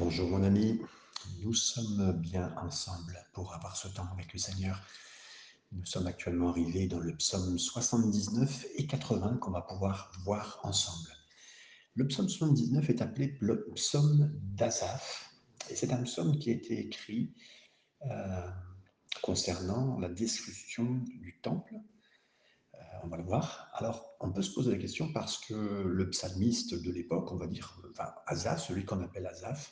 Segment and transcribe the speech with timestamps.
[0.00, 0.80] Bonjour mon ami,
[1.42, 4.80] nous sommes bien ensemble pour avoir ce temps avec le Seigneur.
[5.72, 11.10] Nous sommes actuellement arrivés dans le psaume 79 et 80 qu'on va pouvoir voir ensemble.
[11.92, 15.34] Le psaume 79 est appelé le psaume d'Azaph
[15.68, 17.34] et c'est un psaume qui a été écrit
[18.10, 18.48] euh,
[19.20, 21.74] concernant la destruction du temple.
[22.72, 23.68] Euh, on va le voir.
[23.74, 27.46] Alors, on peut se poser la question parce que le psalmiste de l'époque, on va
[27.46, 28.14] dire, enfin,
[28.56, 29.70] celui qu'on appelle euh,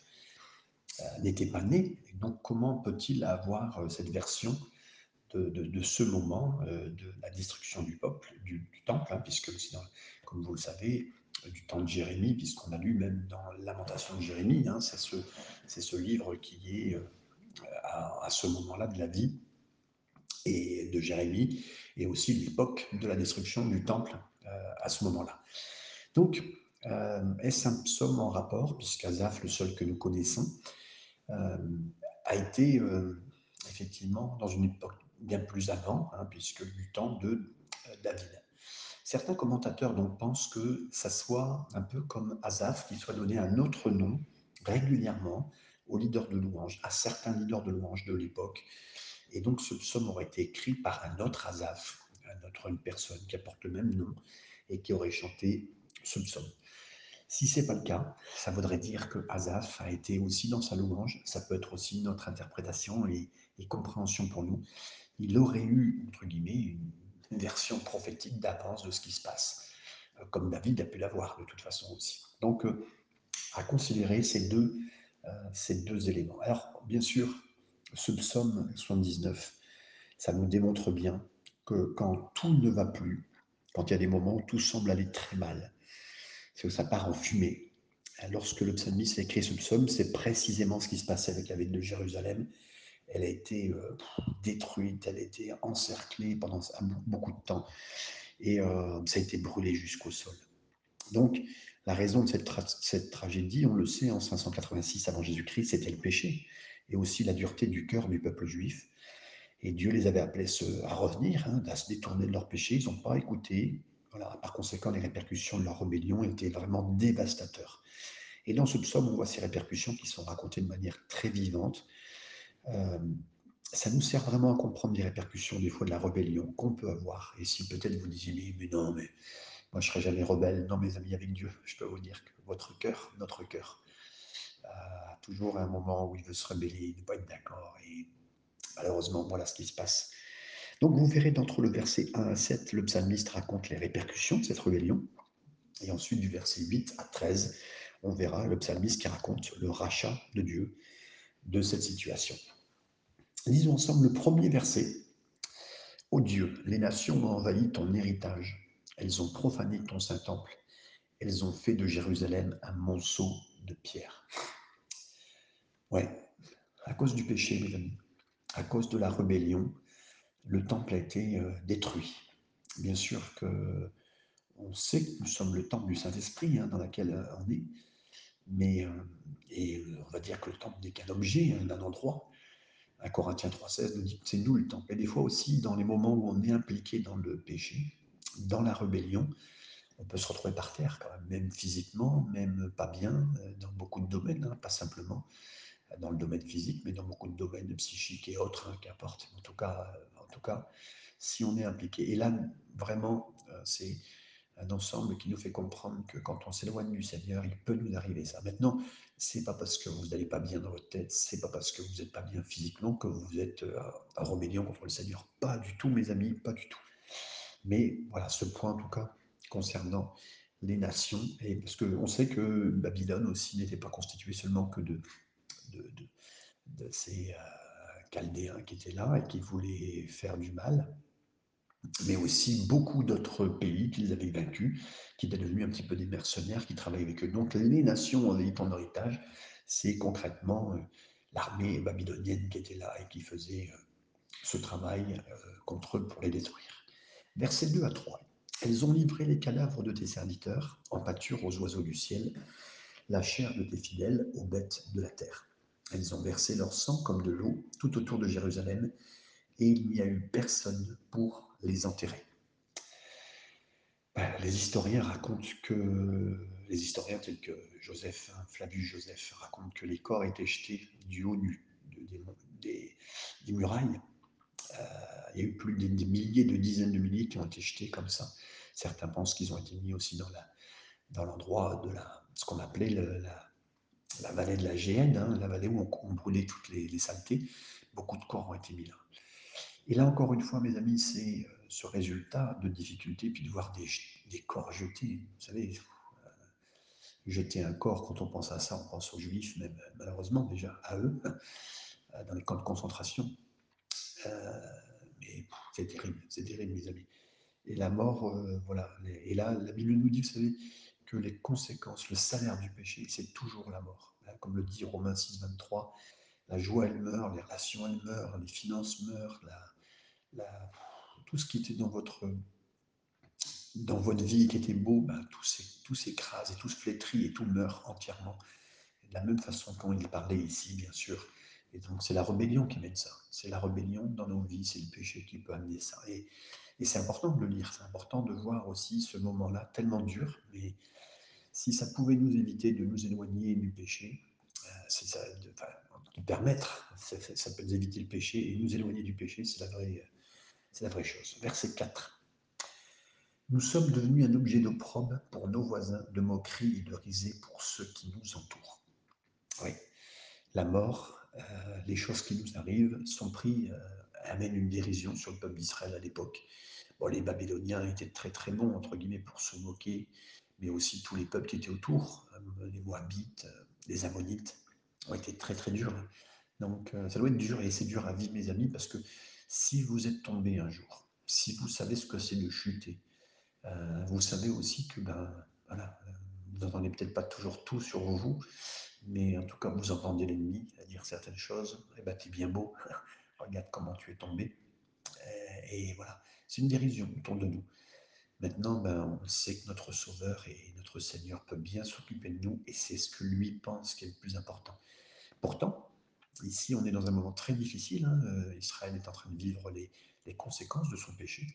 [1.22, 1.96] n'était pas né.
[2.14, 4.56] donc, comment peut-il avoir euh, cette version
[5.34, 9.50] de, ce moment euh, de la destruction du peuple, du, temple, hein, puisque
[10.24, 11.12] comme vous le savez,
[11.52, 14.96] du temps de Jérémie, puisqu'on a lu même dans Lamentation de Jérémie, hein, c'est
[15.80, 16.98] ce, livre qui est
[17.84, 19.38] à, ce moment-là de la vie
[20.46, 21.62] et de Jérémie,
[21.98, 24.16] et aussi l'époque de la destruction du temple
[24.80, 25.38] à ce moment-là.
[26.14, 26.42] Donc,
[27.42, 30.70] est-ce un psaume en rapport, puisqu'Azaph, le seul que nous connaissons, euh,
[31.28, 33.22] a été euh,
[33.68, 37.54] effectivement dans une époque bien plus avant, hein, puisque du temps de
[37.88, 38.42] euh, David.
[39.02, 43.58] Certains commentateurs donc pensent que ça soit un peu comme Azaph, qui soit donné un
[43.58, 44.20] autre nom
[44.64, 45.50] régulièrement
[45.86, 48.62] aux leaders de louange, à certains leaders de louange de l'époque.
[49.32, 53.36] Et donc ce psaume aurait été écrit par un autre Azaph, un autre, personne qui
[53.36, 54.14] apporte le même nom
[54.68, 55.70] et qui aurait chanté
[56.04, 56.44] ce psaume.
[57.28, 60.62] Si ce n'est pas le cas, ça voudrait dire que Azaph a été aussi dans
[60.62, 63.30] sa louange, ça peut être aussi notre interprétation et,
[63.68, 64.62] compréhension pour nous.
[65.18, 66.92] Il aurait eu, entre guillemets, une,
[67.30, 69.68] version prophétique d'avance de ce qui se passe,
[70.18, 72.22] euh, comme David a pu l'avoir de toute façon aussi.
[72.40, 72.86] Donc, euh,
[73.52, 74.74] à considérer ces deux,
[75.26, 76.40] euh, ces deux éléments.
[76.40, 77.28] Alors, bien sûr,
[77.92, 79.54] ce psaume 79,
[80.16, 81.22] ça nous démontre bien
[81.66, 83.28] que quand tout ne va plus,
[83.74, 85.70] quand il y a des moments où tout semble aller très mal,
[86.58, 87.70] c'est que ça part en fumée.
[88.32, 91.54] Lorsque le psalmiste a écrit ce psaume, c'est précisément ce qui se passait avec la
[91.54, 92.48] ville de Jérusalem.
[93.06, 93.96] Elle a été euh,
[94.42, 96.60] détruite, elle a été encerclée pendant
[97.06, 97.64] beaucoup de temps
[98.40, 100.34] et euh, ça a été brûlé jusqu'au sol.
[101.12, 101.40] Donc,
[101.86, 106.44] la raison de cette, tragédie, on le sait, en 586 avant Jésus-Christ, c'était le péché
[106.90, 108.88] et aussi la dureté du cœur du peuple juif.
[109.62, 110.46] Et Dieu les avait appelés
[110.84, 112.74] à revenir, hein, à se détourner de leur péché.
[112.74, 113.80] Ils n'ont pas écouté,
[114.18, 117.82] par conséquent, les répercussions de leur rébellion étaient vraiment dévastateurs.
[118.46, 121.86] Et dans ce psaume, on voit ces répercussions qui sont racontées de manière très vivante.
[122.68, 122.98] Euh,
[123.62, 126.90] ça nous sert vraiment à comprendre les répercussions des fois de la rébellion qu'on peut
[126.90, 127.34] avoir.
[127.38, 129.10] Et si peut-être vous disiez, mais non, mais
[129.72, 130.66] moi je serai jamais rebelle.
[130.66, 133.84] Non, mes amis, avec Dieu, je peux vous dire que votre cœur, notre cœur,
[134.64, 137.76] a toujours un moment où il veut se rebeller, ne pas être d'accord.
[137.86, 138.06] Et
[138.76, 140.10] malheureusement, voilà ce qui se passe.
[140.80, 144.44] Donc vous verrez d'entre le verset 1 à 7, le psalmiste raconte les répercussions de
[144.44, 145.02] cette rébellion.
[145.80, 147.56] Et ensuite du verset 8 à 13,
[148.02, 150.76] on verra le psalmiste qui raconte le rachat de Dieu
[151.44, 152.36] de cette situation.
[153.46, 155.04] Lisons ensemble le premier verset.
[156.10, 158.68] Ô Dieu, les nations ont envahi ton héritage.
[158.96, 160.52] Elles ont profané ton Saint-Temple.
[161.20, 163.30] Elles ont fait de Jérusalem un monceau
[163.64, 164.28] de pierre.
[165.90, 166.08] Ouais,
[166.84, 167.90] à cause du péché, mes
[168.54, 169.72] à cause de la rébellion,
[170.46, 172.14] le temple a été euh, détruit.
[172.78, 173.90] Bien sûr que
[174.56, 177.64] on sait que nous sommes le temple du Saint-Esprit hein, dans lequel euh, on est,
[178.48, 178.90] mais euh,
[179.50, 182.28] et on va dire que le temple n'est qu'un objet, hein, un endroit.
[183.00, 184.92] Un Corinthiens 3,16 nous dit c'est nous le temple.
[184.92, 187.96] Et des fois aussi, dans les moments où on est impliqué dans le péché,
[188.38, 189.28] dans la rébellion,
[189.98, 193.28] on peut se retrouver par terre quand même, même physiquement, même pas bien,
[193.60, 195.24] dans beaucoup de domaines, hein, pas simplement
[195.98, 199.32] dans le domaine physique, mais dans beaucoup de domaines psychiques et autres, qu'importe.
[199.36, 200.68] En tout cas, en tout cas,
[201.18, 202.10] si on est impliqué.
[202.10, 202.32] Et là,
[202.74, 203.96] vraiment, euh, c'est
[204.56, 207.96] un ensemble qui nous fait comprendre que quand on s'éloigne du Seigneur, il peut nous
[207.96, 208.40] arriver ça.
[208.42, 208.80] Maintenant,
[209.16, 211.82] c'est pas parce que vous n'allez pas bien dans votre tête, c'est pas parce que
[211.82, 213.80] vous n'êtes pas bien physiquement que vous êtes euh,
[214.16, 215.28] en rébellion contre le Seigneur.
[215.40, 216.78] Pas du tout, mes amis, pas du tout.
[217.64, 219.14] Mais voilà, ce point en tout cas
[219.50, 220.14] concernant
[220.62, 225.00] les nations, et parce qu'on sait que Babylone aussi n'était pas constituée seulement que de,
[225.70, 230.86] de, ces euh, chaldéens qui étaient là et qui voulaient faire du mal,
[232.06, 234.82] mais aussi beaucoup d'autres pays qu'ils avaient vaincus,
[235.18, 237.28] qui étaient devenus un petit peu des mercenaires qui travaillaient avec eux.
[237.28, 239.20] Donc les nations en ayant en héritage,
[239.66, 240.78] c'est concrètement euh,
[241.32, 243.78] l'armée babylonienne qui était là et qui faisait euh,
[244.42, 245.22] ce travail
[245.66, 246.84] contre eux pour les détruire.
[247.36, 248.20] Versets 2 à 3.
[248.62, 252.32] Elles ont livré les cadavres de tes serviteurs en pâture aux oiseaux du ciel,
[253.08, 255.47] la chair de tes fidèles aux bêtes de la terre.
[255.92, 258.90] Elles ont versé leur sang comme de l'eau tout autour de Jérusalem,
[259.58, 262.24] et il n'y a eu personne pour les enterrer.
[264.14, 269.86] Ben, les historiens racontent que les historiens tels que Joseph, hein, Flavius Joseph, racontent que
[269.86, 271.64] les corps étaient jetés du haut du,
[272.60, 272.96] des,
[273.46, 274.00] des, murailles.
[274.78, 274.84] Euh,
[275.34, 277.90] il y a eu plus des, milliers, de dizaines de milliers qui ont été jetés
[277.90, 278.30] comme ça.
[278.74, 280.18] Certains pensent qu'ils ont été mis aussi
[281.10, 283.47] dans l'endroit de la, ce qu'on appelait la, la,
[284.32, 287.42] vallée de la Géhenne, hein, la vallée où on, brûlait toutes les, les, saletés.
[287.94, 288.94] Beaucoup de corps ont été mis là.
[289.86, 293.50] Et là, encore une fois, mes amis, c'est euh, ce résultat de difficulté, puis de
[293.50, 295.20] voir des, corps jetés.
[295.22, 296.30] Vous savez, euh,
[297.26, 300.78] jeter un corps, quand on pense à ça, on pense aux juifs, même malheureusement déjà
[300.84, 301.20] à eux,
[302.14, 303.30] euh, dans les camps de concentration.
[304.26, 304.60] Euh,
[305.20, 307.06] mais c'est terrible, c'est terrible, mes amis.
[307.66, 308.88] Et la mort, euh, voilà.
[309.24, 310.52] Et là, la Bible nous dit, vous savez,
[311.10, 314.14] que les conséquences, le salaire du péché, c'est toujours la mort.
[314.26, 315.94] Hein, comme le dit Romains 6, 23,
[316.48, 319.40] la joie, elle meurt, les relations, elles meurent, les finances meurent,
[321.26, 322.28] tout ce qui était dans votre,
[323.74, 327.44] dans votre vie qui était beau, ben, tout s'écrase et tout se flétrit et tout
[327.44, 328.38] meurt entièrement.
[329.08, 331.26] De la même façon quand il parlait ici, bien sûr.
[331.72, 333.10] Et donc c'est la rébellion qui amène ça.
[333.30, 335.98] C'est la rébellion dans nos vies, c'est le péché qui peut amener ça.
[336.08, 336.26] Et,
[336.80, 340.38] et c'est important de le lire, c'est important de voir aussi ce moment-là tellement dur,
[340.52, 340.74] mais
[341.52, 344.20] si ça pouvait nous éviter de nous éloigner du péché,
[344.66, 345.50] euh, c'est ça, de,
[346.18, 349.70] de permettre, ça, peut nous éviter le péché et nous éloigner du péché, c'est la
[349.70, 350.10] vraie,
[350.80, 351.36] la vraie chose.
[351.40, 352.20] Verset 4.
[353.50, 357.62] Nous sommes devenus un objet d'opprobre pour nos voisins, de moquerie et de risée pour
[357.62, 358.82] ceux qui nous entourent.
[359.62, 359.70] Oui,
[360.54, 363.88] la mort, euh, les choses qui nous arrivent sont prises, euh,
[364.24, 366.44] amènent une dérision sur le peuple d'Israël à l'époque.
[366.98, 370.08] Bon, les Babyloniens étaient très très bons, entre guillemets, pour se moquer,
[370.58, 374.56] mais aussi tous les peuples qui étaient autour, euh, les Moabites, euh, les Ammonites,
[375.06, 375.94] ont été très très durs.
[376.60, 378.98] Donc euh, ça doit être dur, et c'est dur à vivre, mes amis, parce que
[379.48, 383.00] si vous êtes tombé un jour, si vous savez ce que c'est de chuter,
[384.06, 385.30] vous savez aussi que, ben,
[385.66, 385.98] voilà,
[386.52, 388.42] vous n'entendez peut-être pas toujours tout sur vous,
[389.06, 391.84] mais en tout cas, vous entendez l'ennemi dire certaines choses.
[391.98, 392.74] Eh ben, t'es bien beau,
[393.38, 394.56] regarde comment tu es tombé.
[395.70, 397.64] Et voilà, c'est une dérision autour de nous.
[398.40, 402.62] Maintenant, ben, on sait que notre Sauveur et notre Seigneur peut bien s'occuper de nous,
[402.66, 404.78] et c'est ce que lui pense qui est le plus important.
[405.40, 405.90] Pourtant,
[406.44, 408.04] ici, on est dans un moment très difficile.
[408.04, 408.20] Hein.
[408.56, 409.90] Israël est en train de vivre les,
[410.36, 411.46] conséquences de son péché,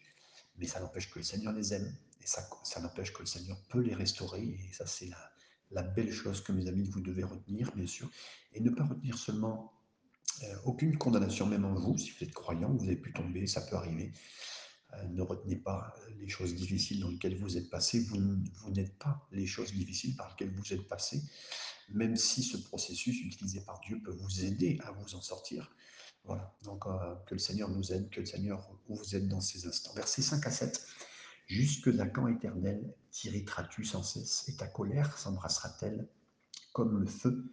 [0.57, 2.49] mais ça n'empêche que le Seigneur les aime, et ça,
[2.81, 5.31] n'empêche que le Seigneur peut les restaurer, et ça, c'est la,
[5.69, 8.09] la belle chose que mes amis, vous devez retenir, bien sûr,
[8.51, 9.71] et ne pas retenir seulement
[10.43, 13.61] euh, aucune condamnation, même en vous, si vous êtes croyant, vous avez pu tomber, ça
[13.61, 14.11] peut arriver.
[14.97, 17.99] Euh, ne retenez pas les choses difficiles dans lesquelles vous êtes passé.
[18.01, 21.21] Vous, n'êtes pas les choses difficiles par lesquelles vous êtes passé,
[21.89, 25.75] même si ce processus utilisé par Dieu peut vous aider à vous en sortir.
[26.25, 29.67] Voilà, donc euh, que le Seigneur nous aide, que le Seigneur, vous êtes dans ces
[29.67, 29.93] instants.
[29.93, 30.85] Versets 5 à 7.
[31.47, 36.07] Jusque à quand éternel t'irriteras-tu sans cesse et ta colère s'embrassera-t-elle
[36.71, 37.51] comme le feu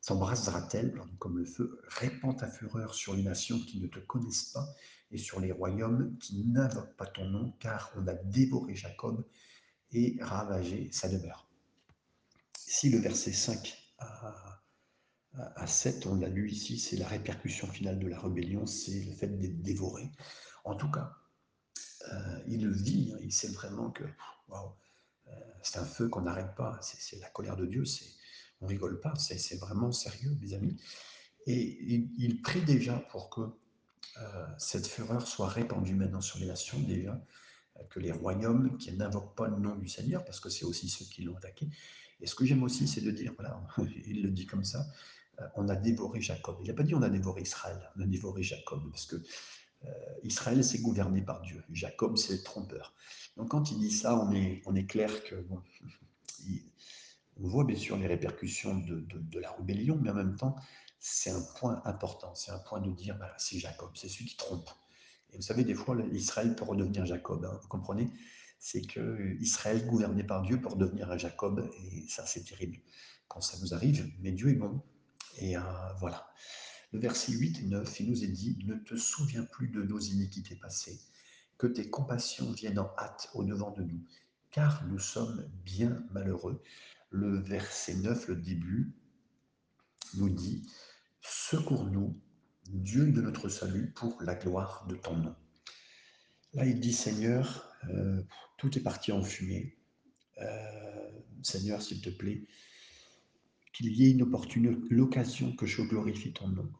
[0.00, 4.66] S'embrassera-t-elle comme le feu Répands ta fureur sur les nations qui ne te connaissent pas
[5.10, 9.24] et sur les royaumes qui n'invoquent pas ton nom, car on a dévoré Jacob
[9.92, 11.48] et ravagé sa demeure.
[12.66, 14.60] Ici, le verset 5 à,
[15.56, 19.14] à 7, on l'a lu ici, c'est la répercussion finale de la rébellion, c'est le
[19.14, 20.10] fait d'être dévoré.
[20.64, 21.12] En tout cas,
[22.12, 25.30] euh, il le vit, hein, il sait vraiment que euh,
[25.62, 27.84] c'est un feu qu'on n'arrête pas, c'est la colère de Dieu,
[28.60, 30.76] on rigole pas, c'est vraiment sérieux, mes amis.
[31.46, 31.78] Et
[32.18, 37.18] il, prie déjà pour que euh, cette fureur soit répandue maintenant sur les nations déjà,
[37.90, 41.04] que les royaumes qui n'invoquent pas le nom du Seigneur, parce que c'est aussi ceux
[41.04, 41.68] qui l'ont attaqué.
[42.20, 43.64] Et ce que j'aime aussi, c'est de dire, voilà,
[44.06, 44.86] il le dit comme ça,
[45.40, 46.56] euh, on a dévoré Jacob.
[46.62, 49.16] Il n'a pas dit on a dévoré Israël, on a dévoré Jacob, parce que
[49.84, 49.88] euh,
[50.24, 51.62] Israël, c'est gouverné par Dieu.
[51.70, 52.94] Jacob, c'est le trompeur.
[53.36, 55.36] Donc quand il dit ça, on est, on est clair que,
[57.42, 60.56] on voit bien sûr les répercussions de, la rébellion, mais en même temps,
[60.98, 62.34] c'est un point important.
[62.34, 64.68] C'est un point de dire, bah, c'est Jacob, c'est celui qui trompe.
[65.32, 67.44] Et vous savez, des fois, Israël peut redevenir Jacob.
[67.44, 68.10] Hein, vous comprenez?
[68.58, 71.70] C'est que Israël, gouverné par Dieu, peut redevenir un Jacob.
[71.92, 72.78] Et ça, c'est terrible
[73.28, 74.10] quand ça nous arrive.
[74.20, 74.82] Mais Dieu est bon.
[75.36, 75.60] Et euh,
[76.00, 76.28] voilà.
[76.92, 80.00] Le verset 8 et 9, il nous est dit Ne te souviens plus de nos
[80.00, 80.98] iniquités passées,
[81.58, 84.02] que tes compassions viennent en hâte au-devant de nous,
[84.50, 86.62] car nous sommes bien malheureux.
[87.10, 88.92] Le verset 9, le début,
[90.14, 90.62] nous dit
[91.22, 92.18] Secours-nous,
[92.66, 95.34] Dieu de notre salut, pour la gloire de ton nom.
[96.54, 98.22] Là, il dit Seigneur, euh,
[98.56, 99.76] tout est parti en fumée.
[100.40, 101.10] Euh,
[101.42, 102.44] Seigneur, s'il te plaît,
[103.72, 106.70] qu'il y ait une opportune l'occasion que je glorifie ton nom.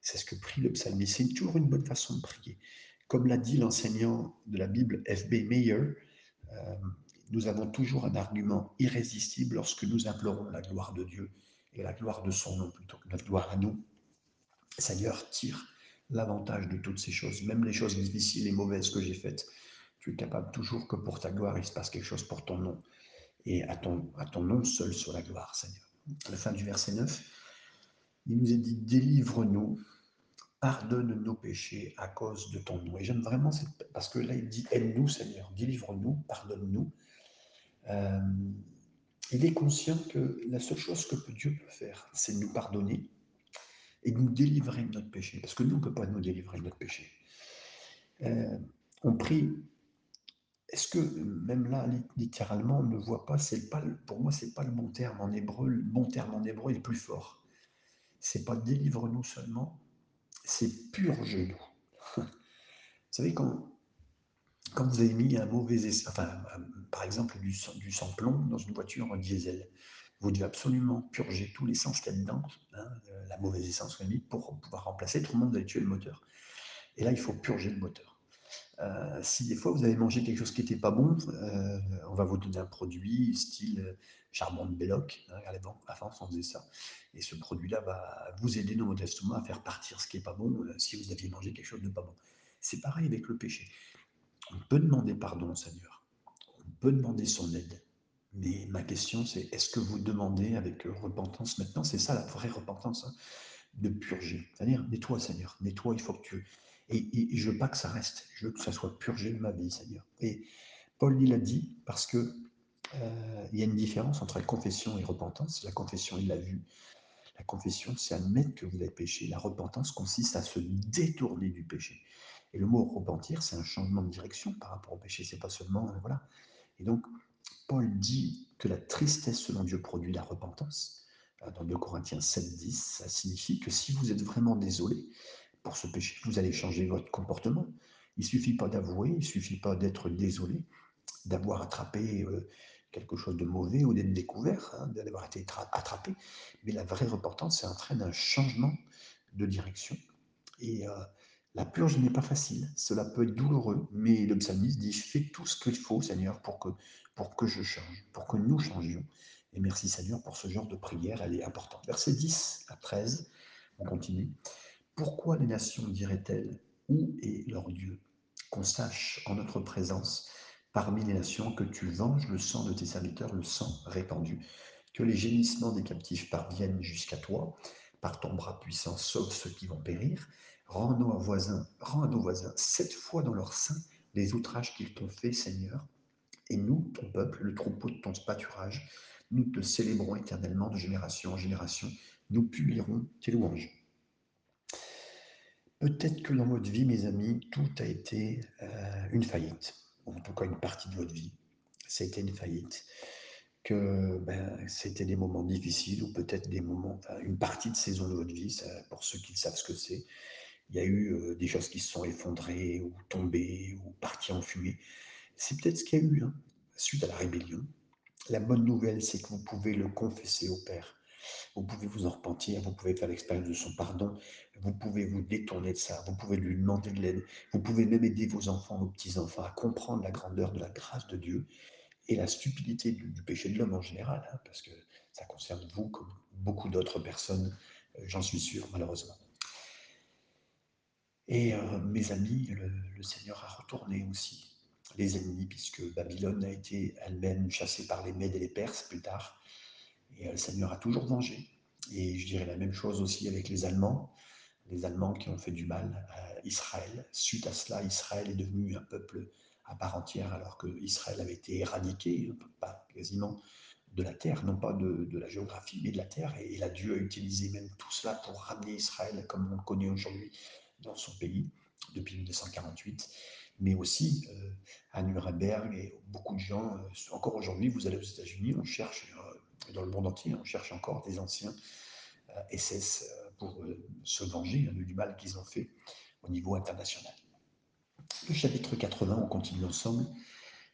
[0.00, 1.16] C'est ce que prie le psalmiste.
[1.16, 2.58] C'est toujours une bonne façon de prier.
[3.08, 5.48] Comme l'a dit l'enseignant de la Bible, F.B.
[5.48, 5.96] Meyer,
[6.52, 6.74] Euh,
[7.30, 11.30] nous avons toujours un argument irrésistible lorsque nous implorons la gloire de Dieu
[11.74, 13.80] et la gloire de son nom plutôt que notre gloire à nous.
[14.78, 15.66] Seigneur, tire
[16.10, 19.46] l'avantage de toutes ces choses, même les choses difficiles et mauvaises que j'ai faites.
[20.00, 22.58] Tu es capable toujours que pour ta gloire, il se passe quelque chose pour ton
[22.58, 22.82] nom.
[23.46, 25.82] Et à ton, à ton nom seul sur la gloire, Seigneur.
[26.26, 27.22] À la fin du verset 9,
[28.26, 29.80] il nous est dit, délivre-nous,
[30.60, 32.98] pardonne nos péchés à cause de ton nom.
[32.98, 33.50] Et j'aime vraiment,
[33.92, 36.92] parce que là, il dit, aide-nous, Seigneur, délivre-nous, pardonne-nous.
[37.88, 38.20] Euh,
[39.32, 43.08] il est conscient que la seule chose que Dieu peut faire, c'est nous pardonner
[44.02, 45.40] et nous délivrer de notre péché.
[45.40, 47.10] Parce que nous, on ne peut pas nous délivrer de notre péché.
[48.22, 48.58] Euh,
[49.02, 49.54] on prie.
[50.68, 54.62] Est-ce que même là, littéralement, on ne voit pas, c'est pas, pour moi, c'est pas
[54.62, 55.68] le bon terme en hébreu.
[55.68, 57.42] Le bon terme en hébreu est plus fort.
[58.20, 59.80] C'est pas délivre-nous seulement,
[60.44, 61.56] c'est purge-nous.
[62.16, 62.24] Vous
[63.10, 63.69] savez, quand,
[64.74, 66.28] quand vous avez mis un mauvais essai, enfin,
[66.90, 69.68] par exemple du, du sans-plomb dans une voiture diesel,
[70.20, 72.42] vous devez absolument purger tout l'essence qu'il y a dedans,
[72.74, 76.22] hein, euh, la mauvaise essence pour pouvoir remplacer, tout le monde va tuer le moteur.
[76.96, 78.20] Et là, il faut purger le moteur.
[78.80, 82.14] Euh, si des fois vous avez mangé quelque chose qui n'était pas bon, euh, on
[82.14, 83.96] va vous donner un produit style
[84.32, 85.24] charbon de Belloc.
[85.30, 86.64] Hein, avant, avant, on faisait ça.
[87.14, 90.22] Et ce produit-là va vous aider dans votre estomac à faire partir ce qui n'est
[90.22, 92.14] pas bon si vous aviez mangé quelque chose de pas bon.
[92.60, 93.66] C'est pareil avec le péché.
[94.52, 96.04] On peut demander pardon au Seigneur.
[96.66, 97.82] On peut demander son aide.
[98.32, 101.84] Mais ma question, c'est est-ce que vous demandez avec repentance maintenant?
[101.84, 103.12] C'est ça la vraie repentance, hein,
[103.74, 104.48] de purger.
[104.54, 106.46] C'est-à-dire, nettoie, Seigneur, nettoie, il faut que tu.
[106.88, 109.52] Et, je veux pas que ça reste, je veux que ça soit purgé de ma
[109.52, 110.04] vie, Seigneur.
[110.20, 110.44] Et
[110.98, 112.34] Paul, il a dit, parce que
[112.94, 115.62] euh, y a une différence entre la confession et repentance.
[115.62, 116.62] La confession, il l'a vu.
[117.38, 119.28] La confession, c'est admettre que vous avez péché.
[119.28, 122.00] La repentance consiste à se détourner du péché.
[122.52, 125.24] Et le mot repentir, c'est un changement de direction par rapport au péché.
[125.24, 126.22] C'est pas seulement, euh, voilà.
[126.78, 127.04] Et donc,
[127.68, 131.06] Paul dit que la tristesse selon Dieu produit la repentance.
[131.42, 135.08] Euh, dans 2 Corinthiens 7, 10, ça signifie que si vous êtes vraiment désolé
[135.62, 137.66] pour ce péché, vous allez changer votre comportement.
[138.16, 140.62] Il suffit pas d'avouer, il suffit pas d'être désolé,
[141.26, 142.48] d'avoir attrapé euh,
[142.90, 146.14] quelque chose de mauvais ou d'être découvert, hein, d'avoir été attrapé.
[146.64, 148.72] Mais la vraie repentance, ça entraîne un changement
[149.34, 149.96] de direction.
[150.58, 150.86] Et
[151.54, 155.58] la purge n'est pas facile, cela peut être douloureux, mais le dit Fais tout ce
[155.60, 156.68] qu'il faut, Seigneur, pour que,
[157.14, 159.04] pour que je change, pour que nous changions.
[159.52, 161.84] Et merci, Seigneur, pour ce genre de prière, elle est importante.
[161.86, 163.32] Verset 10 à 13,
[163.78, 164.32] on continue.
[164.94, 168.00] Pourquoi les nations diraient-elles Où est leur Dieu?
[168.50, 170.28] Qu'on sache en notre présence
[170.72, 174.46] parmi les nations que tu venges le sang de tes serviteurs, le sang répandu,
[174.94, 177.56] que les gémissements des captifs parviennent jusqu'à toi,
[178.00, 180.28] par ton bras puissant, sauve ceux qui vont périr
[180.70, 183.74] Rends, nos voisins, rends à nos voisins sept fois dans leur sein
[184.14, 185.84] les outrages qu'ils t'ont fait, Seigneur.
[186.48, 188.88] Et nous, ton peuple, le troupeau de ton pâturage,
[189.32, 191.90] nous te célébrons éternellement de génération en génération.
[192.30, 193.68] Nous publierons tes louanges.
[195.80, 199.74] Peut-être que dans votre vie, mes amis, tout a été euh, une faillite,
[200.06, 201.32] ou en tout cas une partie de votre vie.
[201.98, 202.84] Été une faillite.
[203.64, 208.14] Que ben, c'était des moments difficiles, ou peut-être des moments, une partie de saison de
[208.14, 208.56] votre vie,
[208.88, 210.06] pour ceux qui savent ce que c'est
[210.70, 214.32] il y a eu euh, des choses qui se sont effondrées ou tombées ou parties
[214.32, 214.78] en fumée.
[215.36, 216.34] C'est peut-être ce qu'il y a eu hein,
[216.76, 217.64] suite à la rébellion.
[218.28, 220.96] La bonne nouvelle, c'est que vous pouvez le confesser au Père.
[221.54, 224.16] Vous pouvez vous en repentir, vous pouvez faire l'expérience de son pardon,
[224.60, 228.04] vous pouvez vous détourner de ça, vous pouvez lui demander de l'aide, vous pouvez même
[228.04, 231.46] aider vos enfants, vos petits-enfants à comprendre la grandeur de la grâce de Dieu
[232.08, 234.70] et la stupidité du, péché de l'homme en général, hein, parce que
[235.12, 237.56] ça concerne vous comme beaucoup d'autres personnes,
[237.98, 239.14] euh, j'en suis sûr, malheureusement.
[241.28, 244.50] Et euh, mes amis, le, Seigneur a retourné aussi
[244.98, 249.00] les ennemis, puisque Babylone a été elle-même chassée par les Mèdes et les Perses plus
[249.00, 249.40] tard.
[250.18, 251.48] Et euh, le Seigneur a toujours vengé.
[251.92, 254.12] Et je dirais la même chose aussi avec les Allemands,
[254.70, 257.08] les Allemands qui ont fait du mal à Israël.
[257.12, 259.30] Suite à cela, Israël est devenu un peuple
[259.64, 263.40] à part entière, alors que Israël avait été éradiqué, pas quasiment
[263.92, 266.34] de la terre, non pas de, la géographie, mais de la terre.
[266.38, 269.88] Et, et Dieu a utilisé même tout cela pour ramener Israël comme on le connaît
[269.88, 270.30] aujourd'hui
[270.82, 271.48] dans son pays
[271.94, 273.08] depuis 1948,
[273.60, 274.50] mais aussi euh,
[274.92, 279.12] à Nuremberg et beaucoup de gens, euh, encore aujourd'hui, vous allez aux États-Unis, on cherche,
[279.16, 281.54] euh, dans le monde entier, on cherche encore des anciens
[282.52, 283.60] SS pour
[284.04, 285.68] se venger hein, du mal qu'ils ont fait
[286.22, 287.12] au niveau international.
[288.28, 290.06] Le chapitre 80, on continue ensemble.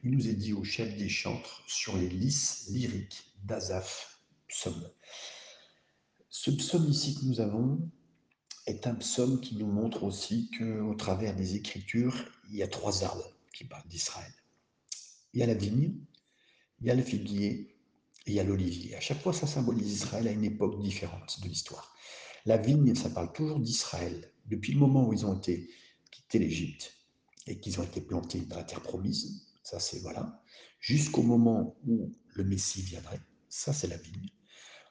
[0.03, 4.91] Il nous est dit au chef des chantres sur les lys lyriques d'Azaph, psaume.
[6.29, 7.91] Ce psaume ici que nous avons,
[8.67, 12.15] est un psaume qui nous montre aussi qu'au travers des Écritures,
[12.51, 14.33] il y a trois arbres qui parlent d'Israël.
[15.33, 15.95] Il y a la vigne,
[16.81, 17.77] il y a le figuier
[18.27, 18.97] et il y a l'olivier.
[18.97, 21.95] À chaque fois, ça symbolise Israël à une époque différente de l'histoire.
[22.45, 24.33] La vigne, ça parle toujours d'Israël.
[24.47, 25.69] Depuis le moment où ils ont été
[26.11, 26.95] quittés l'Égypte
[27.47, 30.43] et qu'ils ont été plantés dans la terre promise, ça c'est voilà,
[30.81, 34.31] jusqu'au moment où le Messie viendrait, ça c'est la vigne.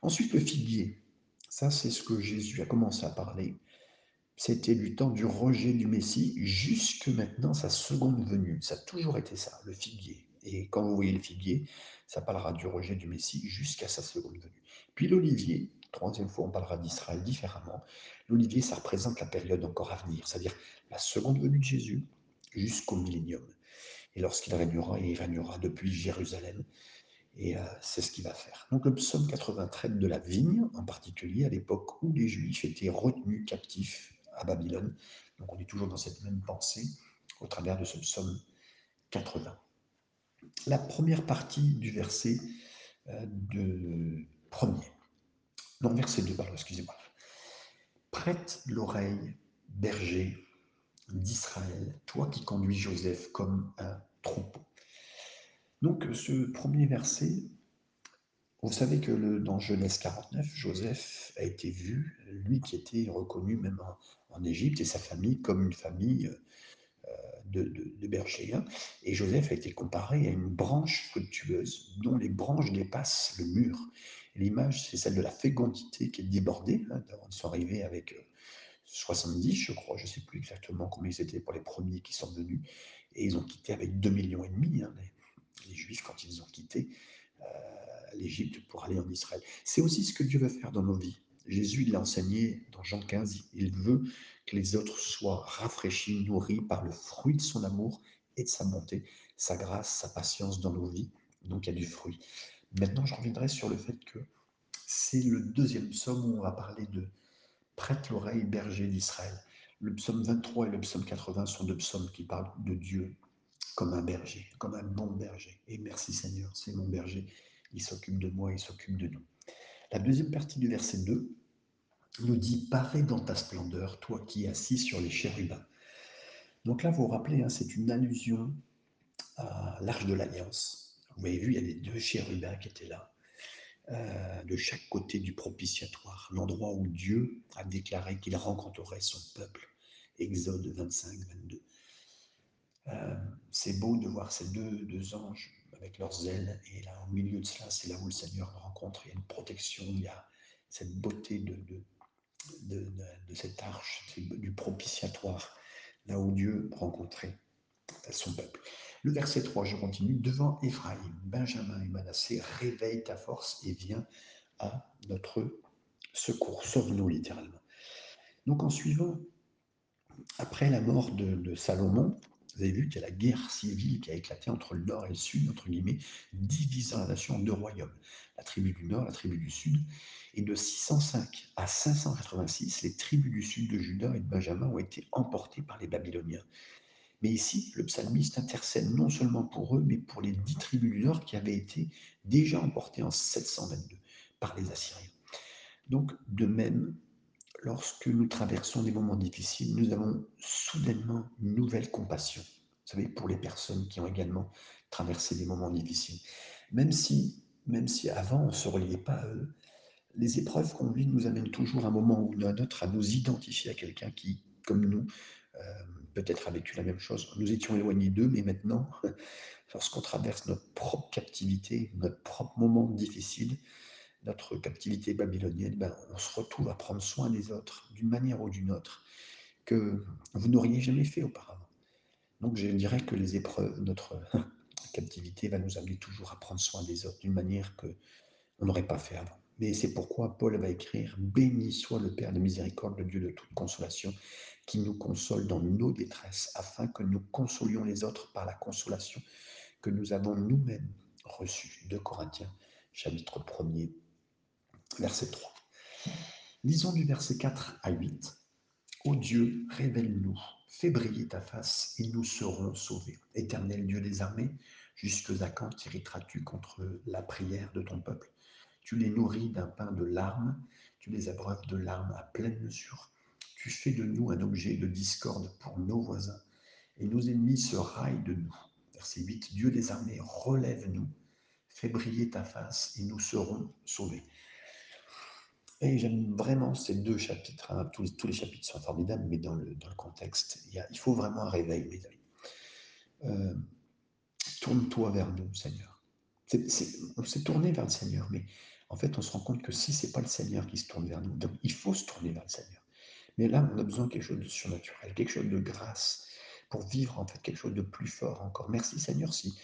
[0.02, 1.02] Ensuite, le figuier,
[1.50, 3.58] ça c'est ce que Jésus a commencé à parler.
[4.38, 8.60] C'était du temps du rejet du Messie jusque maintenant sa seconde venue.
[8.62, 10.26] Ça a toujours été ça, le figuier.
[10.44, 11.66] Et quand vous voyez le figuier,
[12.06, 14.62] ça parlera du rejet du Messie jusqu'à sa seconde venue.
[14.94, 17.82] Puis l'olivier, troisième fois on parlera d'Israël différemment.
[18.28, 20.54] L'olivier, ça représente la période encore à venir, c'est-à-dire
[20.92, 22.06] la seconde venue de Jésus
[22.52, 23.46] jusqu'au millénium.
[24.18, 26.66] Et lorsqu'il régnera, il régnera depuis Jérusalem.
[27.38, 28.68] Et euh, c'est ce qu'il va faire.
[28.70, 32.66] Donc le psaume 80 traite de la vigne, en particulier à l'époque où les Juifs
[32.66, 34.96] étaient retenus captifs à Babylone.
[35.40, 36.86] Donc on est toujours dans cette même pensée
[37.42, 38.40] au travers de ce psaume
[39.12, 39.58] 80
[40.68, 42.40] la première partie du verset
[43.08, 44.92] euh, de premier.
[45.82, 46.96] Non, verset 2, pardon, excusez-moi.
[48.12, 49.36] Prête l'oreille,
[49.70, 50.48] berger
[51.10, 54.62] d'Israël, toi qui conduis Joseph comme un troupeau.
[55.82, 57.44] Donc ce premier verset,
[58.66, 63.80] vous savez que dans Genèse 49, Joseph a été vu, lui qui était reconnu même
[64.30, 66.30] en, Égypte et sa famille comme une famille
[67.06, 67.12] euh,
[67.46, 68.54] de, berger.
[68.54, 68.66] Hein.
[69.04, 73.80] Et Joseph a été comparé à une branche fructueuse dont les branches dépassent le mur.
[74.36, 76.86] L'image, c'est celle de la fécondité qui est débordée.
[76.92, 77.02] Hein.
[77.30, 78.14] Ils sont arrivés avec
[78.86, 82.02] 70, euh, je crois, je ne sais plus exactement combien ils étaient pour les premiers
[82.02, 82.60] qui sont venus.
[83.16, 84.94] Et ils ont quitté avec 2 millions hein,
[85.70, 87.15] les, Juifs, quand ils ont quitté euh,
[88.16, 89.42] l'Égypte pour aller en Israël.
[89.64, 91.20] C'est aussi ce que Dieu veut faire dans nos vies.
[91.48, 94.04] Jésus l'a enseigné dans Jean 15, il veut
[94.48, 98.02] que les autres soient rafraîchis, nourris par le fruit de son amour
[98.38, 99.04] et de sa bonté,
[99.38, 101.10] sa grâce, sa patience dans nos vies.
[101.44, 102.20] Donc il y a du fruit.
[102.80, 104.20] Maintenant, je reviendrai sur le fait que
[104.88, 107.08] c'est le deuxième psaume où on va parler de
[107.76, 109.40] prête l'oreille, berger d'Israël.
[109.82, 113.16] Le psaume 23 et le psaume 80 sont deux psaumes qui parlent de Dieu
[113.76, 115.60] comme un berger, comme un bon berger.
[115.68, 117.26] Et merci Seigneur, c'est mon berger.
[117.74, 119.24] Il s'occupe de moi, il s'occupe de nous.
[119.92, 121.36] La deuxième partie du verset 2
[122.22, 125.66] nous dit Parais dans ta splendeur, toi qui es assis sur les chérubins.
[126.64, 128.54] Donc là, vous vous rappelez, hein, c'est une allusion
[129.38, 130.98] à l'Arche de l'Alliance.
[131.18, 133.14] Vous avez vu, il y a les deux chérubins qui étaient là,
[133.90, 139.70] euh, de chaque côté du propitiatoire, l'endroit où Dieu a déclaré qu'il rencontrerait son peuple.
[140.18, 141.62] Exode 25, 22.
[142.88, 143.16] Euh,
[143.52, 147.40] c'est beau de voir ces deux, deux anges avec leurs ailes, et là, au milieu
[147.40, 149.02] de cela, c'est là où le Seigneur le rencontre.
[149.06, 150.26] Il y a une protection, il y a
[150.70, 151.84] cette beauté de, de
[152.64, 155.56] de, cette arche, du propitiatoire,
[156.08, 157.40] là où Dieu rencontrait
[158.10, 158.60] son peuple.
[159.04, 160.16] Le verset 3, je continue.
[160.16, 164.06] Devant Éphraïm, Benjamin et Manassé, réveille ta force et viens
[164.60, 165.60] à notre
[166.14, 166.64] secours.
[166.64, 167.62] Sauve-nous littéralement.
[168.48, 169.20] Donc en suivant,
[170.40, 172.20] après la mort de Salomon,
[172.56, 175.06] vous avez vu qu'il y a la guerre civile qui a éclaté entre le nord
[175.06, 175.98] et le sud, entre guillemets,
[176.34, 177.94] divisant la nation en deux royaumes.
[178.38, 179.78] La tribu du nord, la tribu du sud.
[180.34, 184.80] Et de 605 à 586, les tribus du sud de Juda et de Benjamin ont
[184.80, 186.44] été emportées par les Babyloniens.
[187.22, 191.06] Mais ici, le psalmiste intercède non seulement pour eux, mais pour les dix tribus du
[191.06, 191.90] nord qui avaient été
[192.26, 193.96] déjà emportées en 722
[194.40, 195.10] par les Assyriens.
[195.88, 196.96] Donc, de même,
[197.66, 202.44] lorsque nous traversons des moments difficiles, nous avons soudainement une nouvelle compassion.
[202.44, 204.52] Vous savez, pour les personnes qui ont également
[204.92, 206.20] traversé des moments difficiles.
[206.72, 209.56] Même si, même si avant on ne se reliait pas à eux,
[210.16, 212.88] les épreuves qu'on vit nous amènent toujours à un moment ou à un autre à
[212.88, 215.08] nous identifier à quelqu'un qui, comme nous,
[215.56, 217.34] euh, peut-être a vécu la même chose.
[217.38, 218.88] Nous étions éloignés d'eux, mais maintenant,
[219.74, 223.58] lorsqu'on traverse notre propre captivité, notre propre moment difficile,
[224.26, 228.50] notre captivité babylonienne, ben, on se retrouve à prendre soin des autres d'une manière ou
[228.50, 229.04] d'une autre
[229.66, 231.68] que vous n'auriez jamais fait auparavant.
[232.42, 234.20] Donc je dirais que les épreuves, notre
[234.94, 237.88] captivité va nous amener toujours à prendre soin des autres d'une manière que
[238.60, 239.38] on n'aurait pas fait avant.
[239.60, 243.30] Mais c'est pourquoi Paul va écrire Béni soit le Père de miséricorde, le Dieu de
[243.30, 244.14] toute consolation,
[244.66, 249.22] qui nous console dans nos détresses, afin que nous consolions les autres par la consolation
[249.82, 250.92] que nous avons nous-mêmes
[251.24, 251.86] reçue.
[251.88, 252.52] De Corinthiens,
[252.92, 253.94] chapitre 1er,
[255.00, 255.54] verset 3.
[256.64, 258.38] Lisons du verset 4 à 8.
[259.06, 263.20] Ô Dieu, révèle-nous, fais briller ta face, et nous serons sauvés.
[263.36, 264.50] Éternel Dieu des armées,
[264.96, 268.32] jusque à quand t'irriteras-tu contre la prière de ton peuple?
[268.82, 270.60] Tu les nourris d'un pain de larmes,
[271.00, 273.12] tu les abreuves de larmes à pleine mesure.
[273.58, 276.42] Tu fais de nous un objet de discorde pour nos voisins,
[276.98, 278.56] et nos ennemis se raillent de nous.
[278.94, 281.08] verset 8, Dieu des armées, relève-nous,
[281.68, 284.24] fais briller ta face et nous serons sauvés.
[285.82, 287.72] Et j'aime vraiment ces deux chapitres.
[287.72, 287.86] Hein.
[287.94, 292.02] Tous, les chapitres sont formidables, mais dans le, contexte, il, faut vraiment un réveil, mes.
[293.26, 293.56] Euh,
[294.62, 296.00] Tourne-toi vers nous, Seigneur.
[297.18, 298.46] On s'est tourné vers le Seigneur, mais
[298.90, 301.08] en fait, on se rend compte que si c'est pas le Seigneur qui se tourne
[301.08, 302.82] vers nous, donc il faut se tourner vers le Seigneur.
[303.38, 306.28] Mais là, on a besoin de quelque chose de surnaturel, quelque chose de grâce,
[306.70, 308.70] pour vivre en fait quelque chose de plus fort encore.
[308.70, 309.58] Merci Seigneur, si,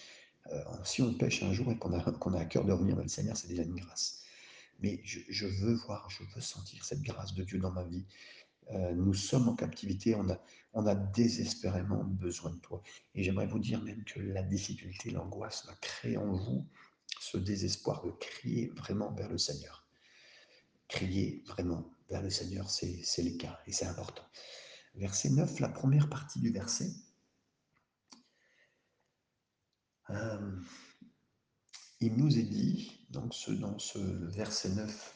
[0.51, 0.63] euh,
[0.99, 3.47] on pêche un jour et qu'on a à cœur de revenir vers le Seigneur, c'est
[3.47, 4.20] déjà une grâce.
[4.81, 8.05] Mais je, veux voir, je veux sentir cette grâce de Dieu dans ma vie.
[8.71, 10.39] Euh, nous sommes en captivité, on a,
[10.73, 12.81] on a désespérément besoin de toi.
[13.15, 16.67] Et j'aimerais vous dire même que la difficulté, l'angoisse va créer en vous
[17.19, 19.87] ce désespoir de crier vraiment vers le Seigneur.
[20.87, 24.23] Crier vraiment vers le Seigneur, c'est le cas et c'est important.
[24.95, 26.91] Verset 9, la première partie du verset.
[30.09, 30.59] Euh,
[32.01, 35.15] il nous est dit, donc dans ce verset 9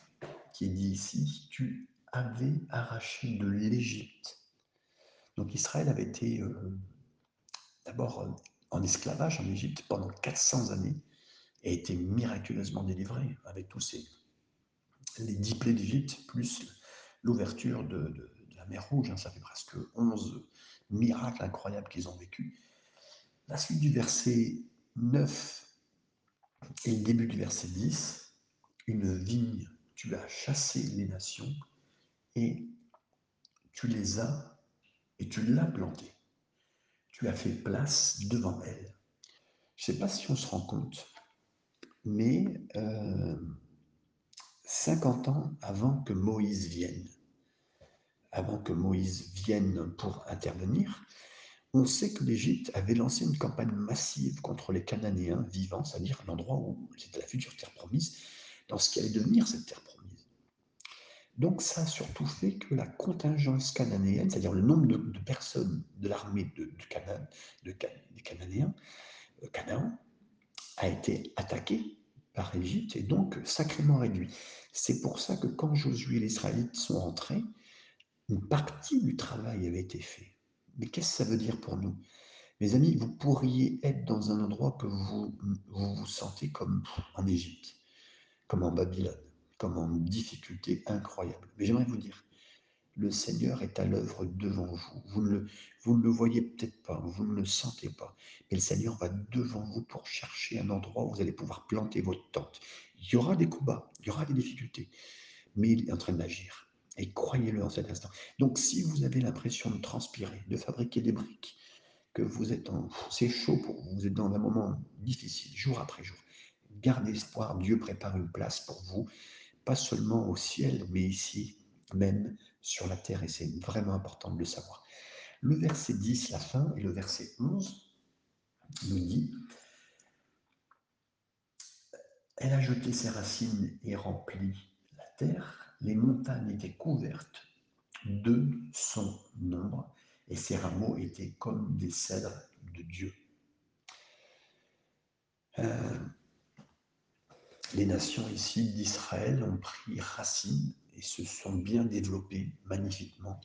[0.53, 4.39] qui est dit ici, tu avais arraché de l'Égypte.
[5.35, 6.79] Donc Israël avait été euh,
[7.85, 8.39] d'abord
[8.71, 10.95] en esclavage en Égypte pendant 400 années
[11.63, 14.05] et a été miraculeusement délivré avec tous ces
[15.19, 16.65] les dix plaies d'Égypte plus
[17.23, 19.09] l'ouverture de, la mer Rouge.
[19.09, 20.43] Hein, ça fait presque 11
[20.89, 22.59] miracles incroyables qu'ils ont vécu.
[23.47, 24.55] La suite du verset
[24.95, 25.65] 9
[26.85, 28.35] et le début du verset 10,
[28.87, 31.53] une vigne, tu as chassé les nations
[32.35, 32.67] et
[33.71, 34.57] tu les as
[35.19, 36.13] et tu l'as plantée.
[37.07, 38.93] Tu as fait place devant elle.
[39.75, 41.07] Je ne sais pas si on se rend compte,
[42.03, 43.37] mais euh,
[44.63, 47.07] 50 ans avant que Moïse vienne,
[48.31, 51.05] avant que Moïse vienne pour intervenir,
[51.75, 56.57] on sait que l'Égypte avait lancé une campagne massive contre les Cananéens vivants, c'est-à-dire l'endroit
[56.57, 58.17] où c'était la future terre promise,
[58.67, 60.27] dans ce qui allait devenir cette terre promise.
[61.37, 66.07] Donc ça a surtout fait que la contingence cananéenne, c'est-à-dire le nombre de, personnes de
[66.07, 67.27] l'armée de, Canaan,
[67.63, 68.73] de, des Cananéens,
[69.43, 69.97] euh, Canaan,
[70.77, 71.97] a été attaquée
[72.33, 74.29] par l'Égypte et donc sacrément réduit.
[74.71, 77.43] C'est pour ça que quand Josué et les Israélites sont entrés,
[78.29, 80.34] une partie du travail avait été fait.
[80.77, 81.95] Mais qu'est-ce que ça veut dire pour nous?
[82.61, 85.35] Mes amis, vous pourriez être dans un endroit que vous
[85.67, 86.83] vous, sentez comme
[87.15, 87.75] en Égypte,
[88.47, 89.13] comme en Babylone,
[89.57, 91.47] comme en difficulté incroyable.
[91.57, 92.23] Mais j'aimerais vous dire,
[92.95, 94.81] le Seigneur est à l'œuvre devant vous.
[95.07, 95.47] Vous ne, le,
[95.83, 98.15] vous ne le voyez peut-être pas, vous ne le sentez pas,
[98.49, 102.01] mais le Seigneur va devant vous pour chercher un endroit où vous allez pouvoir planter
[102.01, 102.61] votre tente.
[102.99, 104.89] Il y aura des coups bas, il y aura des difficultés,
[105.57, 106.64] mais il est en train d'agir.
[106.97, 108.09] Et croyez-le en cet instant.
[108.39, 111.57] Donc, si vous avez l'impression de transpirer, de fabriquer des briques,
[112.15, 112.89] que vous êtes en.
[113.11, 116.17] C'est chaud pour vous, vous êtes dans un moment difficile, jour après jour,
[116.81, 119.07] gardez espoir, Dieu prépare une place pour vous,
[119.65, 121.57] pas seulement au ciel, mais ici
[121.93, 124.83] même sur la terre, et c'est vraiment important de le savoir.
[125.41, 127.93] Le verset 10, la fin, et le verset 11
[128.87, 129.33] nous dit
[132.37, 137.47] Elle a jeté ses racines et rempli la terre, les montagnes étaient couvertes
[138.05, 139.93] de son nombre,
[140.27, 142.41] et ses rameaux étaient comme des cèdres
[142.75, 143.13] de Dieu.
[145.59, 145.99] Euh,
[147.73, 153.39] les nations ici d'Israël ont pris racine et se sont bien développés magnifiquement.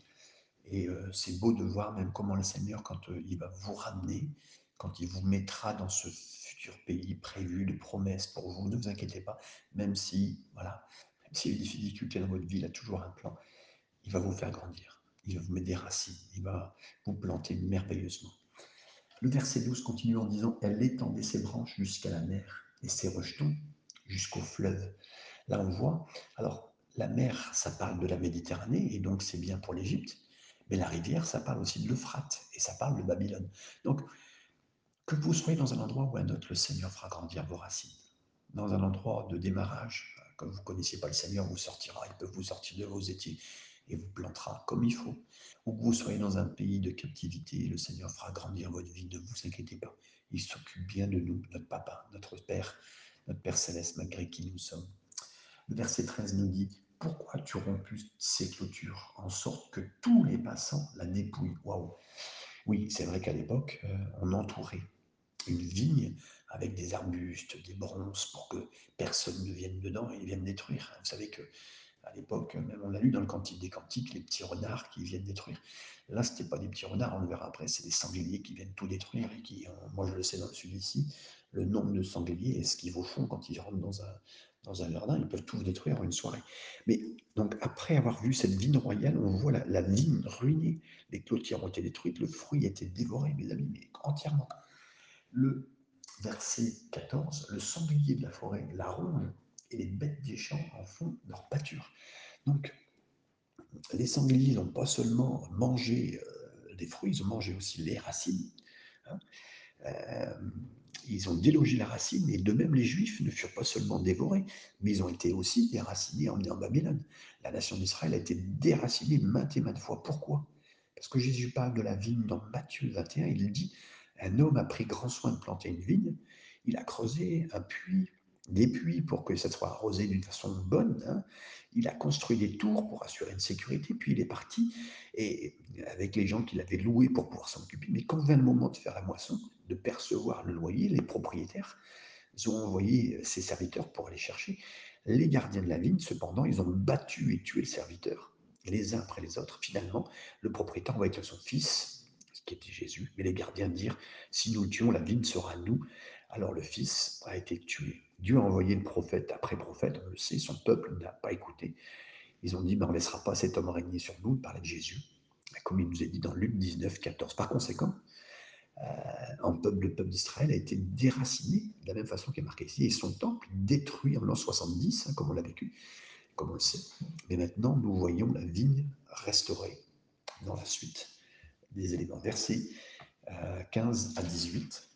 [0.66, 3.74] Et euh, c'est beau de voir même comment le Seigneur, quand euh, il va vous
[3.74, 4.30] ramener,
[4.76, 8.88] quand il vous mettra dans ce futur pays prévu de promesses pour vous, ne vous
[8.88, 9.38] inquiétez pas,
[9.74, 10.86] même si, voilà,
[11.32, 13.36] s'il y a des difficultés dans votre vie, il a toujours un plan.
[14.04, 16.74] Il va vous faire grandir, il va vous mettre des racines, il va
[17.06, 18.32] vous planter merveilleusement.
[19.20, 23.08] Le verset 12 continue en disant Elle étendait ses branches jusqu'à la mer et ses
[23.08, 23.54] rejetons
[24.06, 24.94] jusqu'au fleuve.
[25.48, 29.58] Là, on voit, alors la mer, ça parle de la Méditerranée, et donc c'est bien
[29.58, 30.18] pour l'Égypte,
[30.68, 33.50] mais la rivière, ça parle aussi de l'Euphrate, et ça parle de Babylone.
[33.84, 34.00] Donc,
[35.06, 37.90] que vous soyez dans un endroit ou un autre, le Seigneur fera grandir vos racines.
[38.54, 42.16] Dans un endroit de démarrage, comme vous ne connaissiez pas le Seigneur, vous sortira, il
[42.16, 43.38] peut vous sortir de vos étiers
[43.88, 45.22] et vous plantera comme il faut.
[45.66, 49.06] Ou que vous soyez dans un pays de captivité, le Seigneur fera grandir votre vie,
[49.12, 49.94] ne vous inquiétez pas.
[50.30, 52.74] Il s'occupe bien de nous, notre papa, notre Père,
[53.26, 54.88] notre Père céleste, malgré qui nous sommes.
[55.68, 60.38] Le verset 13 nous dit Pourquoi tu rompu ces clôtures en sorte que tous les
[60.38, 61.58] passants la dépouillent?
[61.64, 61.92] Waouh
[62.64, 64.88] Oui, c'est vrai qu'à l'époque, euh, on entourait
[65.46, 66.16] une vigne
[66.50, 70.92] avec des arbustes, des bronzes pour que personne ne vienne dedans et vienne détruire.
[70.98, 71.42] Vous savez que
[72.02, 75.04] À l'époque, même on l'a lu dans le Cantique des Cantiques, les petits renards qui
[75.04, 75.60] viennent détruire.
[76.08, 78.54] Là, ce n'était pas des petits renards, on le verra après, c'est des sangliers qui
[78.54, 81.06] viennent tout détruire et qui, moi je le sais dans le sud ici,
[81.52, 84.14] le nombre de sangliers et ce qu'ils vous font quand ils rentrent dans un,
[84.64, 86.42] dans un jardin, ils peuvent tout détruire en une soirée.
[86.86, 87.00] Mais
[87.36, 91.62] donc après avoir vu cette vigne royale, on voit la, la vigne ruinée, les clôtures
[91.62, 94.48] ont été détruites, le fruit a été dévoré, mes amis, mais entièrement.
[95.32, 95.68] Le
[96.20, 99.28] verset 14, le sanglier de la forêt la ronge
[99.70, 101.92] et les bêtes des champs en font leur pâture.
[102.46, 102.72] Donc,
[103.92, 108.50] les sangliers n'ont pas seulement mangé euh, des fruits, ils ont mangé aussi les racines.
[109.06, 109.18] Hein.
[109.86, 110.34] Euh,
[111.08, 114.44] ils ont délogé la racine, et de même les Juifs ne furent pas seulement dévorés,
[114.80, 117.02] mais ils ont été aussi déracinés, emmenés en Babylone.
[117.42, 120.02] La nation d'Israël a été déracinée maintes et maintes fois.
[120.02, 120.46] Pourquoi?
[120.94, 123.72] Parce que Jésus parle de la vigne dans Matthieu 21, il dit,
[124.20, 126.14] un homme a pris grand soin de planter une vigne,
[126.64, 128.08] il a creusé un puits,
[128.48, 131.24] des puits pour que ça soit arrosé d'une façon bonne, hein.
[131.74, 134.74] il a construit des tours pour assurer une sécurité, puis il est parti,
[135.14, 135.56] et
[135.86, 137.86] avec les gens qu'il avait loués pour pouvoir s'en occuper.
[137.90, 141.78] Mais quand vient le moment de faire la moisson, de percevoir le loyer, les propriétaires
[142.46, 144.58] ont envoyé ses serviteurs pour aller chercher.
[145.06, 149.00] Les gardiens de la vigne, cependant, ils ont battu et tué le serviteur, les uns
[149.00, 149.58] après les autres.
[149.62, 150.08] Finalement,
[150.40, 151.99] le propriétaire envoyé son fils,
[152.50, 153.96] qui était Jésus, mais les gardiens dirent,
[154.30, 155.84] si nous tuons, la vigne sera à nous.
[156.30, 158.02] Alors le fils a été tué.
[158.18, 161.76] Dieu a envoyé le prophète après prophète, on le sait, son peuple n'a pas écouté.
[162.42, 164.60] Ils ont dit, mais on ne laissera pas cet homme régner sur nous, il parlait
[164.60, 165.00] de Jésus,
[165.64, 167.34] comme il nous est dit dans Luc 19, 14.
[167.34, 167.94] Par conséquent,
[168.78, 172.84] euh, le peuple d'Israël a été déraciné de la même façon qu'il est marqué ici,
[172.84, 175.72] et son temple détruit en l'an 70, hein, comme on l'a vécu,
[176.34, 176.80] comme on le sait.
[177.28, 179.78] Mais maintenant, nous voyons la vigne restaurée
[180.44, 181.19] dans la suite
[181.72, 182.18] des éléments.
[182.18, 182.68] Versets
[183.72, 184.88] 15 à 18.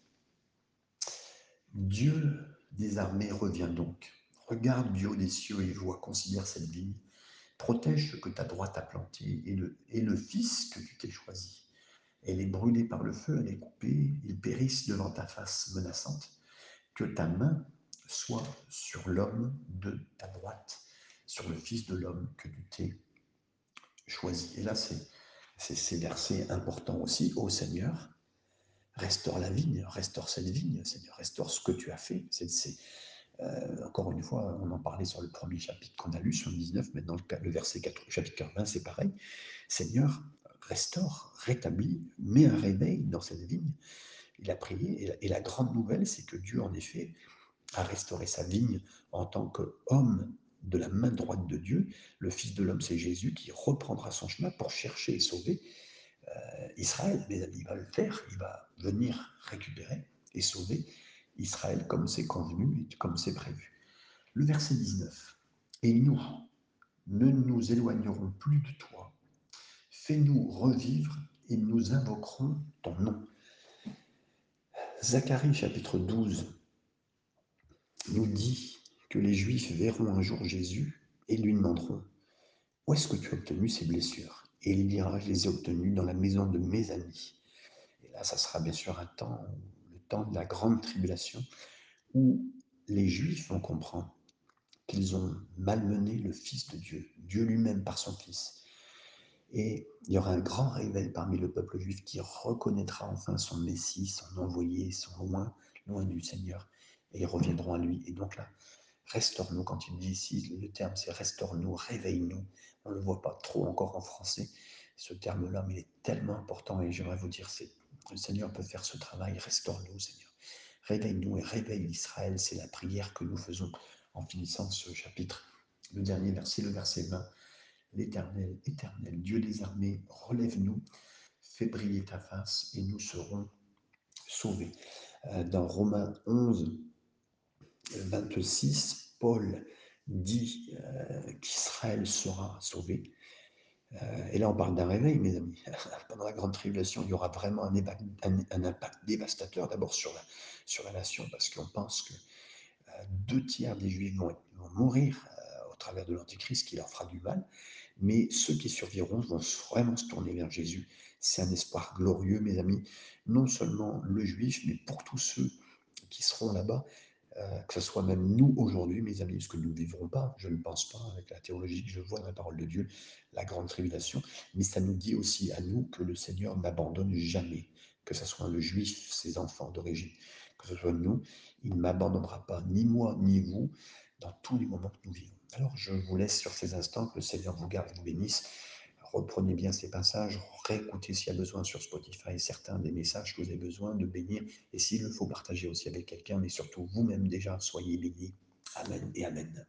[1.74, 4.12] Dieu des armées revient donc.
[4.46, 6.94] Regarde du haut des cieux et voit, considère cette vigne.
[7.58, 11.10] Protège ce que ta droite a planté et le, et le fils que tu t'es
[11.10, 11.62] choisi.
[12.22, 16.30] Elle est brûlée par le feu, elle est coupée, ils périssent devant ta face menaçante.
[16.94, 17.64] Que ta main
[18.06, 20.80] soit sur l'homme de ta droite,
[21.26, 23.00] sur le Fils de l'homme que tu t'es
[24.06, 24.60] choisi.
[24.60, 25.08] Et là, c'est
[25.56, 27.32] ces versets importants aussi.
[27.36, 28.10] Ô Seigneur,
[28.96, 32.24] restaure la vigne, restaure cette vigne, Seigneur, restaure ce que tu as fait.
[32.30, 32.76] C'est,
[33.40, 36.50] euh, encore une fois, on en parlait sur le premier chapitre qu'on a lu, sur
[36.50, 39.12] le 19, maintenant le, verset 4, chapitre 80, c'est pareil.
[39.68, 40.22] Seigneur,
[40.62, 43.72] restaure, rétablit, met un réveil dans cette vigne.
[44.38, 47.14] Il a prié, et la, grande nouvelle, c'est que Dieu, en effet,
[47.74, 50.32] a restauré sa vigne en tant qu'homme
[50.64, 51.88] de la main droite de Dieu.
[52.18, 55.60] Le Fils de l'homme, c'est Jésus qui reprendra son chemin pour chercher et sauver
[56.28, 57.24] euh, Israël.
[57.28, 60.86] Mes amis, il va le faire, il va venir récupérer et sauver
[61.36, 63.72] Israël comme c'est convenu et comme c'est prévu.
[64.34, 65.38] Le verset 19.
[65.82, 66.20] Et nous
[67.06, 69.12] ne nous éloignerons plus de toi
[69.90, 71.16] Fais-nous revivre
[71.48, 73.26] et nous invoquerons ton nom.
[75.02, 76.44] Zacharie chapitre 12
[78.12, 78.83] nous dit
[79.14, 82.02] que les Juifs verront un jour Jésus et lui demanderont
[82.88, 84.42] Où est-ce que tu as obtenu ces blessures?
[84.62, 87.40] Et il dira Je les ai obtenues dans la maison de mes amis.
[88.02, 89.40] Et là, ça sera bien sûr un temps,
[89.92, 91.40] le temps de la grande tribulation,
[92.12, 92.44] où
[92.88, 94.12] les Juifs vont comprendre
[94.88, 98.64] qu'ils ont malmené le Fils de Dieu, Dieu lui-même par son Fils.
[99.52, 103.58] Et il y aura un grand réveil parmi le peuple juif qui reconnaîtra enfin son
[103.58, 105.54] Messie, son envoyé, son loin,
[105.86, 106.68] loin du Seigneur,
[107.12, 108.02] et ils reviendront à lui.
[108.08, 108.48] Et donc là,
[109.08, 112.44] restaure-nous, quand il dit ici, le terme c'est restaure-nous, réveille-nous.
[112.84, 114.50] On ne le voit pas trop encore en français,
[114.96, 117.70] ce terme-là, mais il est tellement important et j'aimerais vous dire, c'est
[118.10, 120.30] le Seigneur peut faire ce travail, restaure-nous, Seigneur.
[120.82, 123.72] Réveille-nous et réveille Israël, c'est la prière que nous faisons
[124.12, 125.42] en finissant ce chapitre.
[125.92, 127.24] Le dernier verset, le verset 20
[127.94, 130.82] l'Éternel, éternel, Dieu des armées, relève-nous,
[131.40, 133.48] fais briller ta face et nous serons
[134.28, 134.72] sauvés.
[135.26, 136.76] Euh, dans Romains 11,
[137.92, 139.64] 26, Paul
[140.06, 143.12] dit euh, qu'Israël sera sauvé.
[144.02, 145.62] Euh, et là, on parle d'un réveil, mes amis.
[146.08, 150.20] Pendant la grande tribulation, il y aura vraiment un, impact dévastateur, d'abord sur la,
[150.66, 152.14] sur la nation, parce qu'on pense que
[153.10, 155.26] deux tiers des Juifs vont, vont mourir
[155.72, 157.46] au travers de l'Antichrist qui leur fera du mal.
[158.00, 160.88] Mais ceux qui survivront vont vraiment se tourner vers Jésus.
[161.20, 162.82] C'est un espoir glorieux, mes amis,
[163.26, 165.50] non seulement le juif, mais pour tous ceux
[166.10, 166.84] qui seront là-bas,
[167.36, 170.34] euh, que ce soit même nous aujourd'hui, mes amis, parce que nous ne vivrons pas,
[170.38, 172.88] je ne pense pas, avec la théologie que je vois dans la parole de Dieu,
[173.32, 174.22] la grande tribulation,
[174.54, 177.68] mais ça nous dit aussi à nous que le Seigneur n'abandonne jamais,
[178.04, 180.10] que ce soit le juif, ses enfants d'origine,
[180.58, 181.22] que ce soit nous,
[181.64, 183.70] il ne m'abandonnera pas, ni moi, ni vous,
[184.20, 185.34] dans tous les moments que nous vivons.
[185.54, 188.48] Alors je vous laisse sur ces instants, que le Seigneur vous garde, vous bénisse.
[189.14, 193.42] Reprenez bien ces passages, réécoutez s'il y a besoin sur Spotify certains des messages que
[193.42, 196.88] vous avez besoin de bénir, et s'il le faut partager aussi avec quelqu'un, mais surtout
[196.92, 198.34] vous-même déjà, soyez bénis.
[198.74, 199.66] Amen et Amen.